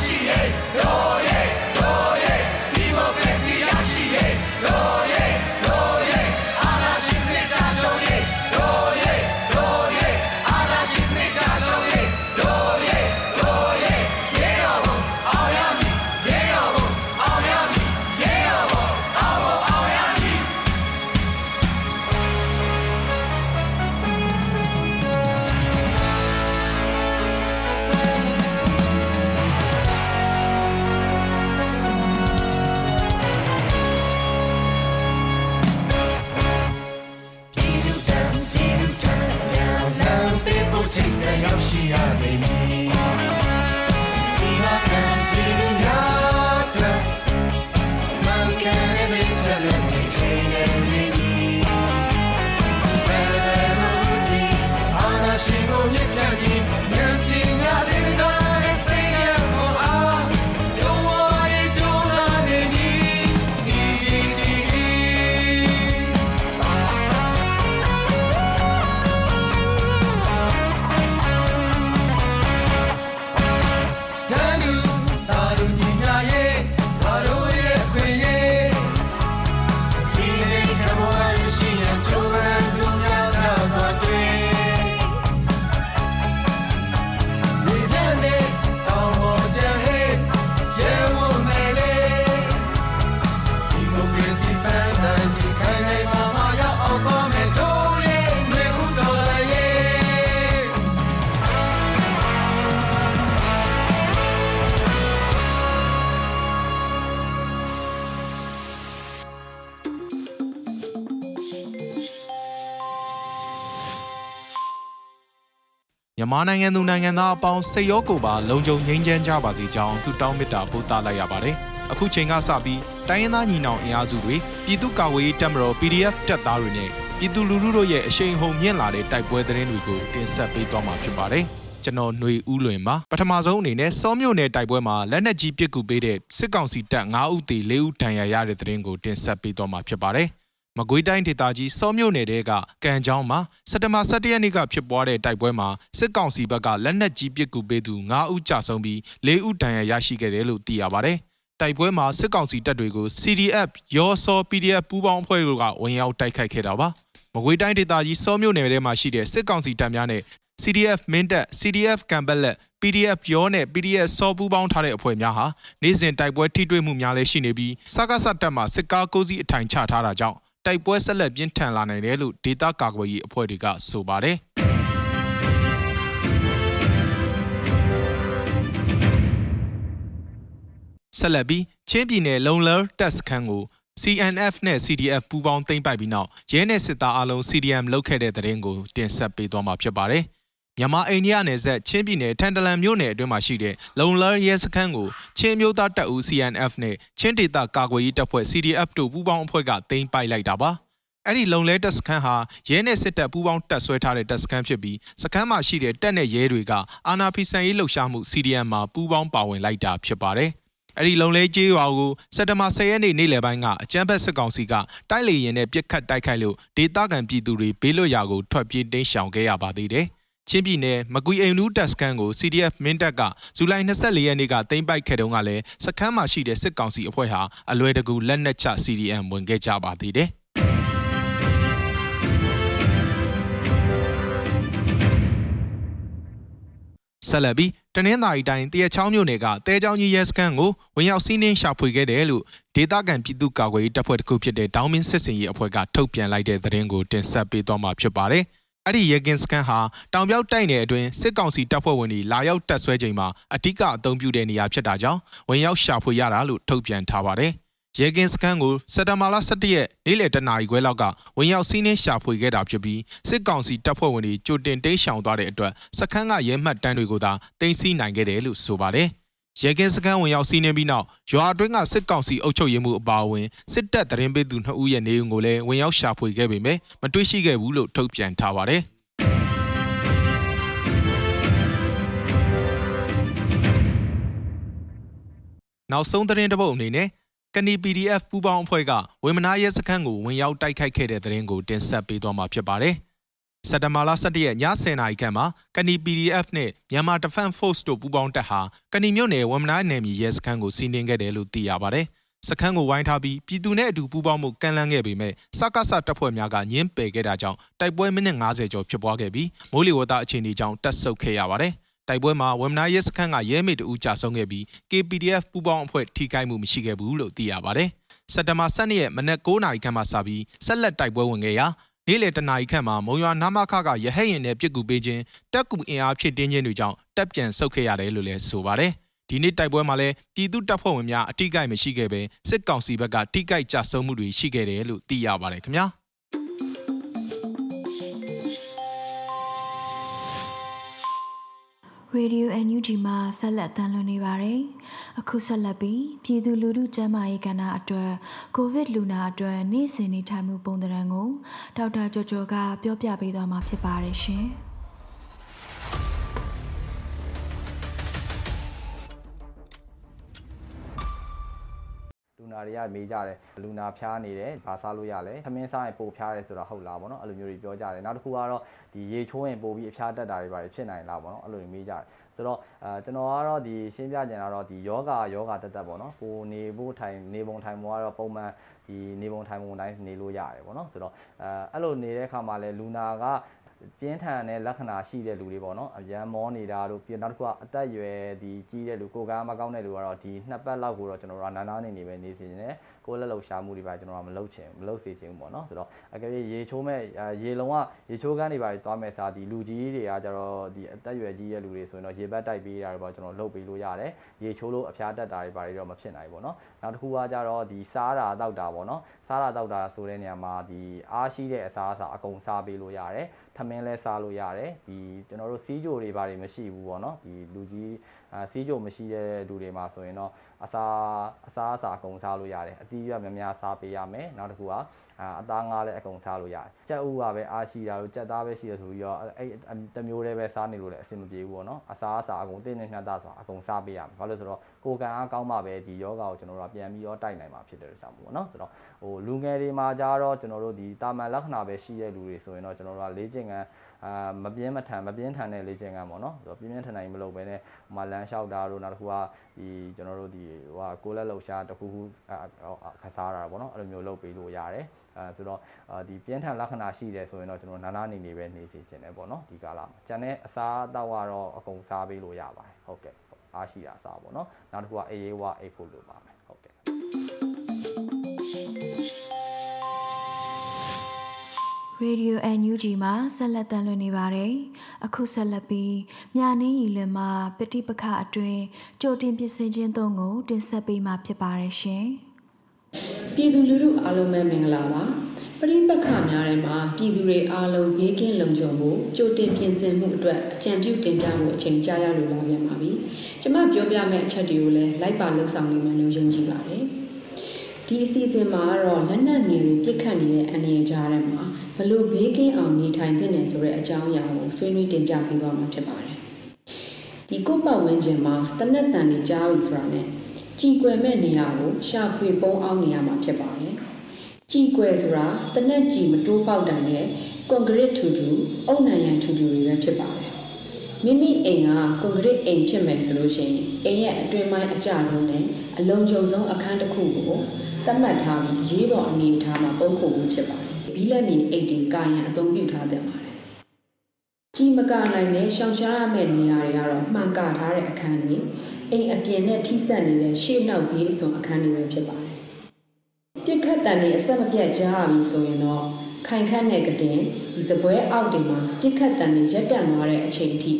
[0.10, 1.19] GA.
[50.10, 50.49] crazy.
[116.20, 121.56] မြန်မာနိုင်ငံသူနိုင်ငံသားအပေါင်းစိတ်ရောကိုယ်ပါလုံခြုံငြိမ်းချမ်းကြပါစေကြောင်းဆုတောင်းမေတ္တာပို့သလိုက်ရပါတယ်။
[121.92, 122.80] အခုချိန်ကစပြီး
[123.10, 131.44] တိုင်းရင်းသားညီနောင်အင်အားစုတွေပြည်သူ့ကာကွယ်ရေးတပ်မတော် PDF တပ်သားတွေနဲ့ပြည်သူလူထုတို့ရဲ့အရှိန်ဟုန်မြင့်လာတဲ့တိုက်ပွဲသတင်းတွေကိုတင်ဆက်ပေးသွားမှာဖြစ်ပါတယ်။
[131.84, 140.28] ကျွန်တော်ຫນွေဦးလွင်ပါပထမဆုံးအနေနဲ့စောမြို့နယ်တိုက်ပွဲမှာလက်နက်ကြီးပစ်ကူပေးတဲ့စစ်ကောင်စီတပ်9ဦးသေ4ဦးဒဏ်ရာရတဲ့သတင်းကိုတင်ဆက်ပေးသွားမှာဖြစ်ပါတယ်
[140.80, 142.52] မကွေးတိုင်းဒေသကြီးစောမြို့နယ်တဲက
[142.84, 143.40] ကံချောင်းမှာ
[143.70, 151.18] စက်တဘာ17ရက်နေ့ကဖြစ်ပွားတဲ့တိုက်ပွဲမှာစစ်ကောင်စီဘက်ကလက်နက်ကြီးပစ်ကူပေးသူ9ဦးကြာဆုံးပြီး4ဦးဒဏ်ရာရရှိခဲ့တယ်လို့သိရပါတယ်။
[151.62, 156.88] တိုက်ပွဲမှာစစ်ကောင်စီတပ်တွေကို CDF ရောစော PDF ပူးပေါင်းအဖွဲ့တို့ကဝင်ရောက်တိုက်ခိုက်ခဲ့တာပါ။
[157.36, 160.22] မကွေးတိုင်းဒေသကြီးစောမြို့နယ်ထဲမှာရှိတဲ့စစ်ကောင်စီတပ်များနဲ့
[160.64, 165.46] CDF မင်းတပ် CDF ကံပက်လက် PDF ရောနဲ့ PDF စောပူးပေါင်းထားတဲ့အဖွဲ့များဟာ
[165.84, 170.38] နေ့စဉ်တိုက်ပွဲထိတွေ့မှုများလည်းရှိနေပြီးစကားဆတ်တပ်မှစစ်ကားကိုစီးအထိုင်ချထားတာကြောင့်
[170.70, 174.38] တိုက်ပွဲဆက်လက်ပြင်းထန်လာနိုင်တယ်လို့ဒေတာကာကွယ်ရေးအဖွဲ့တွေကဆိုပါတယ်
[181.20, 183.64] ဆက်လက်ပြီးချင်းပြည်နယ်လုံလတက်စခန်းကို
[184.02, 190.24] CNF နဲ့ CDF ပူးပေါင်းသိမ်းပိုက်ပြီးနောက်ရဲနဲ့စစ်သားအလုံး CDM လုတ်ခဲ့တဲ့တဲ့ရင်ကိုတင်ဆက်ပေးသွားမှာဖြစ်ပါတယ်။
[190.80, 200.72] မြန်မာအိန္ဒိယနယ်စပ်ချင်းပြည်နယ်ထန်တလန်မြို့နယ်အတွင်းမှာရှိတဲ့လုံလရဲစခန်းကိုချင်းမျိုးသားတပ်ဦး CNF နဲ့ချင်းဒေသကာကွယ်ရေးတပ်ဖွဲ့ CDF တို့ပူးပေါင်းအဖွဲ့ကသိမ်းပိုက်လိုက်တာပါ
[201.26, 202.36] အဲ့ဒီလုံလဲတပ်စခန်းဟာ
[202.70, 206.74] ရဲနဲ့စစ်တပ်ပူးပေါင်းတပ်ဆွဲထားတဲ့တပ်စခန်းဖြစ်ပြီးစခန်းမှာရှိတဲ့တပ်နဲ့ရဲတွေက
[207.08, 210.52] အာနာဖီဆန်ရေးလှုပ်ရှားမှု CDM မှာပူးပေါင်းပါဝင်လိုက်တာဖြစ်ပါတယ်
[210.98, 214.74] အဲ့ဒီလုံလဲကျေးရွာကိုစက်တဘာ10ရက်နေ့နေ့လယ်ပိုင်းကအကြမ်းဖက်စစ်ကောင်စီက
[215.10, 220.08] တိုက်လေရင်နဲ့ပြစ်ခတ်တိုက်ခိုက်လို့ဒေသခံပြည်သူတွေဘေးလွတ်ရာကိုထွက်ပြေးတိမ်းရှောင်ခဲ့ရပါသေးတယ်။
[220.50, 223.22] ချင်းပြည်နယ်မကွီအိမ်နူးတပ်စခန်းကို CDF မင်းတပ်က
[223.58, 230.30] ဇူလိုင်24ရက်နေ့ကသိမ်းပိုက်ခဲ့တုန်းကလည်းစခန်းမှာရှိတဲ့စစ်ကောင်စီအဖွဲ့ဟာအလွယ်တကူလက်နက်ချ CDM ဝင်ခဲ့ကြပါသေးတယ်
[237.30, 242.44] ဆက်လက်ပြီးတနင်္သာရီတိုင်းတရချောင်းမြို့နယ်ကတဲချောင်းကြီးရဲစခန်းကိုဝင်ရောက်စီးနင်းရှာဖွေခဲ့တယ်လို့
[242.76, 248.44] ဒေသခံပြည်သူ့ကာကွယ်ရေးတပ်ဖွဲ့တစ်ခုဖြစ်တဲ့ဒေါင်းမင်းစစ်စင်ရေးအဖွဲ့ကထုတ်ပြန်လိုက်တဲ့သတင်းကိုတင်ဆက်ပေးသွားမှာဖြစ်ပါတယ်။
[248.90, 249.80] အဲ့ဒီရဲကင်းစခန်းဟာ
[250.14, 257.52] တောင်ပြောက်တိုက်နယ်အတွင်းစစ်ကောင်စီတပ်ဖွဲ့ဝင်တွေလာရောက်တပ်ဆွဲချိန်မှာအ धिक အသုံးပြုတဲ့နေရာဖြစ်တာကြောင့်ဝင်ရောက်ရှာဖွေရတာလို့ထုတ်ပြန်ထားပါတယ်။
[258.00, 261.04] ရဲကင်းစခန်းကိုစက်တဘာလ17ရက်နေ့လယ်တနာရီခွဲလောက်က
[261.38, 269.10] ဝင်ရောက်စီးနင်းရှာဖွေခဲ့တာဖြစ်ပြီးစစ်ကောင်စီတပ်ဖွဲ့ဝင်တွေကြိုတင်တိမ်းရှောင်သွားတဲ့အတွက်စခန်းကရဲမှတ်တမ်းတွေကိုသာတင်စီနိုင်ခဲ့တယ်လို့ဆိုပါတယ်။
[269.62, 278.82] ရဲကင်းစခန်းဝင်ရောက်စီးနင်းပြီးနောက်ရွာအတွင်းကစစ်ကောင်စီအုပ်ချုပ်ရေးမှုအပါအဝင်စစ်တပ်တရင်ပေးသူ2ဦးရဲ့နေအိမ်ကိုလည်းဝင်ရောက်ရှာဖွေခဲ့ပေမဲ့မတွေ့ရှိခဲ့ဘူးလို့ထုတ်ပြန်ထားပါတယ်။
[285.92, 287.08] နောက်ဆုံးသတင်းတစ်ပုဒ်အနေနဲ့
[287.56, 288.92] ကနီ PDF ပူးပေါင်းအဖွဲ့က
[289.24, 292.96] ဝေမနာရဲစခန်းကိုဝင်ရောက်တိုက်ခိုက်ခဲ့တဲ့သတင်းကိုတင်ဆက်ပေးသွားမှာဖြစ်ပါတယ်။
[293.68, 295.46] စက်တဘာလ17ရက်ည10:00နာရီခန့်မှာ
[295.76, 298.62] ကနီ PDF နဲ့မြန်မာ Defense Force တို့ပူးပေါင်းတပ်ဟာ
[298.94, 302.06] ကနီမြို့နယ်ဝမ်မနာနယ်မြေရဲစခန်းကိုစီးနင်းခဲ့တယ်လို့သိရပါတယ်။
[302.48, 311.74] စခန်းကိုဝိုင်းထားပြီးပြည်သူနဲ့အတူပူးပေါင်းမှုကန့်လန့်ခဲ့ပေမဲ့စကားဆတပ်ဖွဲ့များကညှင်းပယ်ခဲ့တာကြောင့်တိုက်ပွဲမိနစ်90ကျော်ဖြစ်ပွားခဲ့ပြီးမိုးလေဝသအခြေအနေကြောင့်တက်ဆုပ်ခဲ့ရပါတယ်။
[312.08, 317.90] တိုက်ပွဲမှာဝမ်မနာရဲစခန်းကရဲမေတအူကြာဆုံးခဲ့ပြီး KPDF ပူးပေါင်းအဖွဲ့ထိခိုက်မှုမရှိခဲ့ဘူးလို့သိရပါတယ်။
[318.34, 321.68] စက်တဘာ12ရက်မနက်9:00နာရီခန့်မှစပြီးဆက်လက်တိုက်ပွဲဝင်ခဲ့ရာ
[322.12, 325.22] နေ့လယ်တနာရီခန့်မှာမုံရွာနာမခကရဟတ်ရင်နဲ့ပြစ်ကူပေးခြင်း
[325.54, 328.92] တက်ကူအင်အားဖြစ်တင်းခြင်းတွေကြောင့်တက်ပြန်ဆုတ်ခဲ့ရတယ်လို့လည်းဆိုပါတယ်။
[329.30, 335.86] ဒီနေ့တိုက်ပွဲမှာလည်းပြည်သူတပ်ဖွဲ့ဝင်များအထိကိမရှိခဲ့ပဲစစ်ကောင်စီဘက်ကထိကိကြဆုံးမှုတွေရှိခဲ့တယ်လို့သိရပါတယ်ခင်ဗျာ။
[342.18, 344.60] Radio NUG မှာဆက်လက်တမ်းလွှင့်နေပါတယ်။
[345.20, 348.12] အခုဆက်လက်ပြီးပြည်သူလူထုကျန်းမာရေးကဏ္ဍအတွက်
[348.56, 351.30] ကိုဗစ်လူနာအတွက်နေ့စဉ်နေထိုင်မှုပုံသဏ္ဍာန်ကို
[351.78, 354.46] ဒေါက်တာကျော်ကျော်ကပြောပြပေးသွားမှာဖြစ်ပါတယ်ရှင်။
[362.60, 368.62] နာတွေကမေးကြတယ်လူနာဖျားနေတယ်ဘာစားလို့ရလဲသမင်းစားရင်ပိုဖျားတယ်ဆိုတော့ဟုတ်လားဗောနော်အဲ့လိုမျိုးတွေပြောကြတယ်နောက်တစ်ခုကတော့
[368.94, 372.04] ဒီရေချိုးရင်ပိုပြီးအဖျားတက်တာတွေပါတယ်ဖြစ်နိုင်လားဗောနော်အဲ့လိုတွေမေးကြတယ်
[372.36, 378.52] ဆိုတော့အဲကျွန်တော်ကတော့ဒီရှင်းပြကြင်တာတော့ဒီယောဂယောဂတက်တက်ဗောနော်ကိုနေဖို့ထိုင်နေပုံထိုင်ပုံကတော့ပုံမှန်
[378.88, 383.24] ဒီနေပုံထိုင်ပုံတိုင်းနေလို့ရတယ်ဗောနော်ဆိုတော့အဲအဲ့လိုနေတဲ့အခါမှာလဲလူနာက
[384.00, 397.02] ပြင်းထန်တဲ့လက္ခဏာရှိတဲ့လူတွေပေါ့နော်အရန်မောနေတာတို့ပြီးနောက်တစ်ခုကအသက်အရွယ်ဒီကြီးတဲ့လူကိုကားမကောင်းတဲ့လူကတော့ဒီနှစ်ပတ်လောက်ကိုတော့ကျွန်တော်တို့ကနာနာနေနေပဲနေစီနေတယ်ကိုလက်လုံရှာမှုတွေပါကျွန်တော်ကမလုပ်ချင်မလုပ်စေချင်ဘူးပေါ့နော်ဆိုတော့အကယ်၍ရေချိုးမဲ့
[397.44, 397.76] ရေလုံးက
[398.10, 404.12] ရေချိုးကန်းတွေပါသွားမဲ့စားဒီလူကြီးတွေကကျတော့ဒီအသက်အရွယ်ကြီးတဲ့လူတွေဆိုရင်တော့ရေဘက်တိုက်ပေးတာတွေပေါ့ကျွန်တော်လုပ်ပေးလို့ရတယ်
[404.44, 417.96] ရေချိုးလို့အဖျားတက်တာတွေပါတော့မဖြစ်နိုင်ဘူးပေါ့နော်နောက်တစ်ခုကကျတော့ဒီစားတာတောက်တာပေါ့နော်စားတာတောက်တာဆိုတဲ့နေရာမှာဒီအားရှိတဲ့အစားအစာအကုန်စားပေးလို့ရတယ်ထ မင်းလဲစားလို့ရတယ်ဒီကျွန်တော်တို့စီးကြိုတွေဘာတွေမရှိဘူးပေါ့နော်ဒီလူကြီး
[418.52, 420.32] စီးကြိုမရှိတဲ့လူတွေမှာဆိုရင်တော့
[420.64, 420.86] အစာ
[421.48, 424.74] အစာအစာအကုန်စားလို့ရတယ်အသီးရွက်များများစားပေးရမယ်နောက်တစ်ခုက
[425.40, 429.50] အသားငါးလည်းအကုန်စားလို့ရတယ်ကြက်ဥကပဲအားရှိတာလို့ကြက်သားပဲရှိရဆိုပြီးတော့အဲ့
[429.96, 443.66] တမျိုးလေးပဲစားနေလို့လည်းအဆင်မပြေဘူးပေါ့နော်အစာအစာအကုန်တင်းနေမြတ်တာဆိုတာအကုန်စားပေးရမယ်ဘာလို့ဆိုတော့ကိုယ်ကံအားကောင်းမှပဲဒီယောဂါကိုကျွန်တော်တို့ကပြန်ပြီးတော့တိုက်နိုင်မှာဖြစ်တယ်လို့ကြောင့်ပေါ့နော်ဆိုတော့ဟိုလူငယ်တွေမှာကြတော့ကျွန်တော်တို့ဒီတာမန်လက္ခဏာပဲရှိတဲ့လူတွေဆိုရင်တော့ကျွန်တော်တို့ကလေ့ကျင့်ခန်း
[444.06, 449.14] အာမပြင်းမထန်မပြင်းထန်တဲ့လေ့ကျင့်ခန်းပေါ့နော်ဆိုတော့ပြင်းပြင်းထန်ထန်မလုပ်ဘဲနဲ့ဟိုမှာလမ်းလျှောက်တာတို့နောက်တစ်ခုက
[449.58, 452.02] ဒီကျွန်တော်တို့ဒီဟိုဟာကိုလက်လှုပ်ရှားတစ်ခုခု
[453.02, 454.86] ခစားတာပေါ့နော်အဲ့လိုမျိုးလုပ်ပေးလို့ရတယ်
[455.18, 455.60] အဲဆိုတော့
[456.08, 463.16] ဒီပြင်းထန်လက္ခဏာရှိတယ်ဆိုရင်တော့ကျွန်တော်နာနာနေနေပဲနေစီခြင်းတယ်ပေါ့နော်ဒီကာလမှာကျန်တဲ့အစားအသောက်ကတော့အကုန်စားပေးလို့ရပါတယ်ဟုတ်ကဲ့
[463.56, 467.49] အားရှိတာစားပေါ့နော်နောက်တစ်ခုကအေးရေးဝအိတ်ဖို့လိုပါမယ်ဟုတ်ကဲ့
[472.06, 474.54] ရေဒီယို NUG မှာဆက်လက်တမ်းလွှင့်နေပါတယ်။
[475.06, 475.98] အခုဆက်လက်ပြီး
[476.36, 478.62] မြာနင်းရီလွင်မှာပฏิပခအတွင်း
[479.02, 482.06] ကြိုတင်ပြင်ဆင်ခြင်းသုံးကိုတင်ဆက်ပေးမှာဖြစ်ပါတယ်ရှင်။
[483.36, 485.02] ပြည်သူလူထုအားလုံးပဲမင်္ဂလာပါ။
[485.60, 492.92] ပရိပက္ခများထဲမှာပြည်သူတွေအားလုံးဘေးကင်းလုံခြုံဖို့ကြိုတင်ပြင်ဆင်မှုအတွက်အကြံပြုတင်ပြမှုအချိန်ကြာရလို့လာပြန်ပါပြီ။
[493.42, 496.84] ကျွန်မပြောပြမယ့်အချက်တွေကိုလည်းလိုက်ပါလှုပ်ဆောင်နေမှလို့ယုံကြည်ပါတယ်။
[497.92, 501.44] ဒီအစီအစဉ်မှာတော့လက်နက်ငယ်တွေပြစ်ခတ်နေတဲ့အနေအထားတွေမှာ
[501.78, 506.18] ဘလို့ဘေးကင်းအောင်နေထိုင်သင့်တယ်ဆိုတဲ့အကြောင်းအရာကိုဆွေးနွေးတင်ပြပေးသွားမှာဖြစ်ပါတယ်။
[507.30, 510.06] ဒီကိုပတ်ဝန်းကျင်မှာတနက်တန်တွေကြားပြီဆိုတာနဲ့
[510.60, 513.74] ကြည်ကွယ်မဲ့နေရာကိုရှာဖွေပုံအောင်နေရမှာဖြစ်ပါတယ်။
[514.52, 515.26] ကြည်ကွယ်ဆိုတာ
[515.56, 517.06] တနက်ကြည်မတိုးပေါက်တိုင်နဲ့
[517.50, 518.28] ကွန်ကရစ်ထူထူ
[518.68, 520.32] အုံနံရံထူထူတွေပဲဖြစ်ပါတယ်။
[521.06, 521.70] မိမိအိမ်က
[522.02, 525.44] ကွန်ကရစ်အိမ်ဖြစ်မယ်ဆိုလို့ရှိရင်အိမ်ရဲ့အတွင်းပိုင်းအကျဆုံးနဲ့
[525.80, 527.40] အလုံးကျုံဆုံးအခန်းတစ်ခုကို
[527.86, 533.36] သတ်မှတ်ထားပြီးအရေးပေါ်အနေအထားမှာပုံခုမှုဖြစ်ပါတယ်။ဘီလက်မီအိတ်တင်ကာယံအသုံးပြုထားတဲ့ပါတယ်။
[534.56, 538.36] ကြီးမကနိုင်တဲ့ရှောင်ရှားရမယ့်နေရာတွေကတော့မှန်ကထားတဲ့အခန်းတွေ
[538.92, 542.34] အိမ်အပြင်နဲ့ထိစပ်နေတဲ့ရှေ့နောက်ဘေးအစွန်အခန်းတွေပဲဖြစ်ပါတယ်။
[543.46, 545.84] ပြစ်ခတ်တန်တွေအဆက်မပြတ်ကြားရပြီဆိုရင်တော့
[546.28, 547.18] ခိုင်ခန့်တဲ့ကတင်
[547.56, 550.74] ဒီစပွဲအောက်တွေမှာပြစ်ခတ်တန်တွေရက်တန့်သွားတဲ့အချိန်အထိ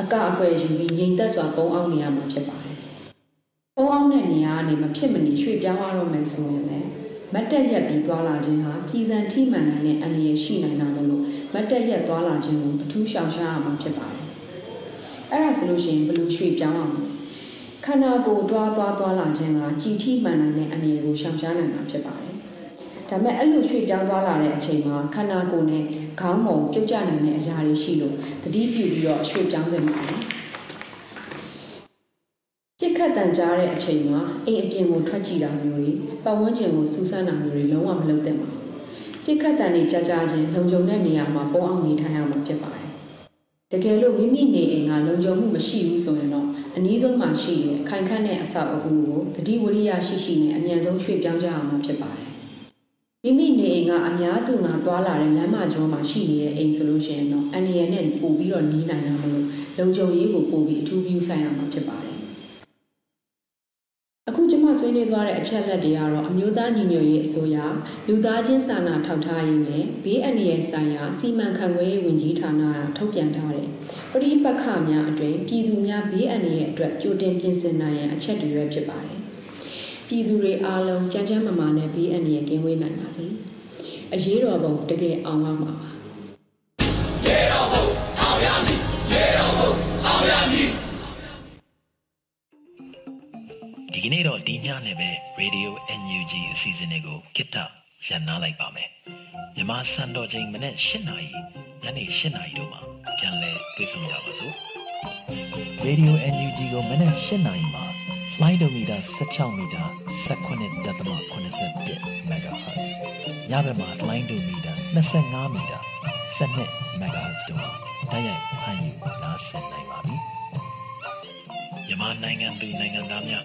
[0.00, 2.63] အကအကွယ်ယူပြီးငြိမ်သက်စွာပုံအောင်နေရမှာဖြစ်ပါတယ်။
[3.94, 6.88] ပုံအောင်တဲ့နေရာကနေမဖြစ်မနေရွှေ့ပြောင်းရတော့မယ်ဆိုရင်လည်း
[7.32, 14.26] မတ်တက်ရက်ပြီးသွားလာခြင်းဟာကြီးစံထိမှန်နိုင်တဲ့အန္တရာယ်ရှိနိုင်တာမလို့မတ်တက်ရက်သွားလာခြင်းကိုအထူးရှောင်ရှားရမှာဖြစ်ပါတယ်။
[15.30, 17.04] အဲ့ဒါဆိုလို့ရှိရင်ဘယ်လိုရွှေ့ပြောင်းရမလဲ။
[17.84, 22.34] ခန္ဓာကိုယ်တွားသွားသွားလာခြင်းကကြည်ထိမှန်နိုင်တဲ့အန္တရာယ်ကိုရှောင်ရှားနိုင်မှာဖြစ်ပါတယ်။
[23.08, 25.84] ဒါပေမဲ့အဲ့လိုရွှေ့ပြောင်းသွားလာတဲ့အချိန်မှာခန္ဓာကိုယ်နဲ့
[26.20, 30.20] ခေါင်းပုံပြုတ်ကျနိုင်တဲ့အရာတွေရှိလို့သတိပြုပြီးတော့ရွှေ့ပြောင်းသင့်ပါတယ်။
[33.04, 35.92] ပြစ်ခတ်တန်ကြားတဲ့အချိန်မှာအိမ်အပြင်ကိုထွက်ကြည့်တာမျိုးတွေ
[36.24, 38.62] ပတ်ဝန်းကျင်ကိုစူးစမ်းတာမျိုးတွေလုံးဝမလုပ်သင့်ပါဘူး။
[39.24, 42.90] ပြစ်ခတ်တန်တွေကြားကြားချင်းလုံခြုံတဲ့နေရာမှာပုံအောင်နေထိုင်ရမှာဖြစ်ပါတယ်။
[43.72, 52.30] တကယ်လို့မိမိနေအိမ်ကလုံခြုံမှုမရှိဘူးဆိုရင်တော့အနည်းဆုံးမှရှိတဲ့ခိုင်ခန့်တဲ့အဆောက်အဦကိုတတိဝရိယရှိရှိနဲ့အမြန်ဆုံးရွှေ့ပြောင်းကြအောင်ဖြစ်ပါတယ်။
[53.24, 59.46] မိမိနေအိမ်ကအများသူငါသွားလာတဲ့လမ်းမကျောမှာရှိနေတဲ့အိမ်ဆိုလို့ရှိရင်တော့အန်ရီယနဲ့ပို့ပြီးတော့နီးနိုင်တာမလို့
[59.78, 62.13] လုံခြုံရေးကိုပို့ပြီးအထူးပြုဆိုင်ရမှာဖြစ်ပါတယ်အခုကျမ
[64.84, 67.56] ဆွေးနွေးသွားတဲ့အချက်လက်တွေကတော့အမျိုးသားညီညွတ်ရေးအစိုးရ
[68.08, 73.68] လူသားချင်းစာနာထောက်ထားရေးနဲ့ဘေးအန္တရာယ်ဆိုင်ရာစီမံခန့်ခွဲရေးဝန်ကြီးဌာနကထုတ်ပြန်ထားတဲ့
[74.12, 79.20] ပရိပက္ခများအတွင်ပြည်သူများဘေးအန္တရာယ်အတွက်ကြိုတင်ပြင်ဆင်နိုင်ရန်အချက်တွေပဲဖြစ်ပါတယ်။
[80.08, 83.26] ပြည်သူတွေအားလုံးကြမ်းကြမ်းမာမာနဲ့ဘေးအန္တရာယ်ကင်းဝေးနိုင်ပါစေ။
[84.14, 85.90] အရေးတော်ပုံတကယ်အောင်ပါမှာပါ။
[87.26, 87.84] ရေတော်ပုံ
[88.20, 88.80] အောင်ရမည်
[89.12, 89.70] ရေတော်ပုံ
[90.06, 90.83] အောင်ရမည်
[94.06, 97.56] ဒီနေ့တော့ဒီညနဲ့ပဲ Radio NUG အစီအစဉ်လေးကိုကိတ္တ
[98.06, 98.88] ရန်နာလိုက်ပါမယ်
[99.54, 101.30] မြန်မာစံတော်ချိန်မနေ့၈နာရီ
[101.82, 102.80] ညနေ၈နာရီတို့မှာ
[103.18, 104.54] ပြန်လည်တွေ့ဆုံကြပါစို့
[105.86, 107.84] Radio NUG ကိုမနေ့၈နာရီမှာ
[108.40, 109.82] လိုင်းဒိုမီတာ16မီတာ
[110.26, 112.86] 19.87 MHz
[113.50, 114.72] ညဘက်မှာလိုင်းဒိုမီတာ
[115.12, 115.78] 25မီတာ
[116.38, 117.70] 12 MHz တို့မှာ
[118.10, 118.90] တိုက်ရိုက်ဖမ်းယူ
[119.22, 120.16] နားဆင်နိုင်ပါပြီ
[121.86, 123.44] မြန်မာနိုင်ငံသူနိုင်ငံသားများ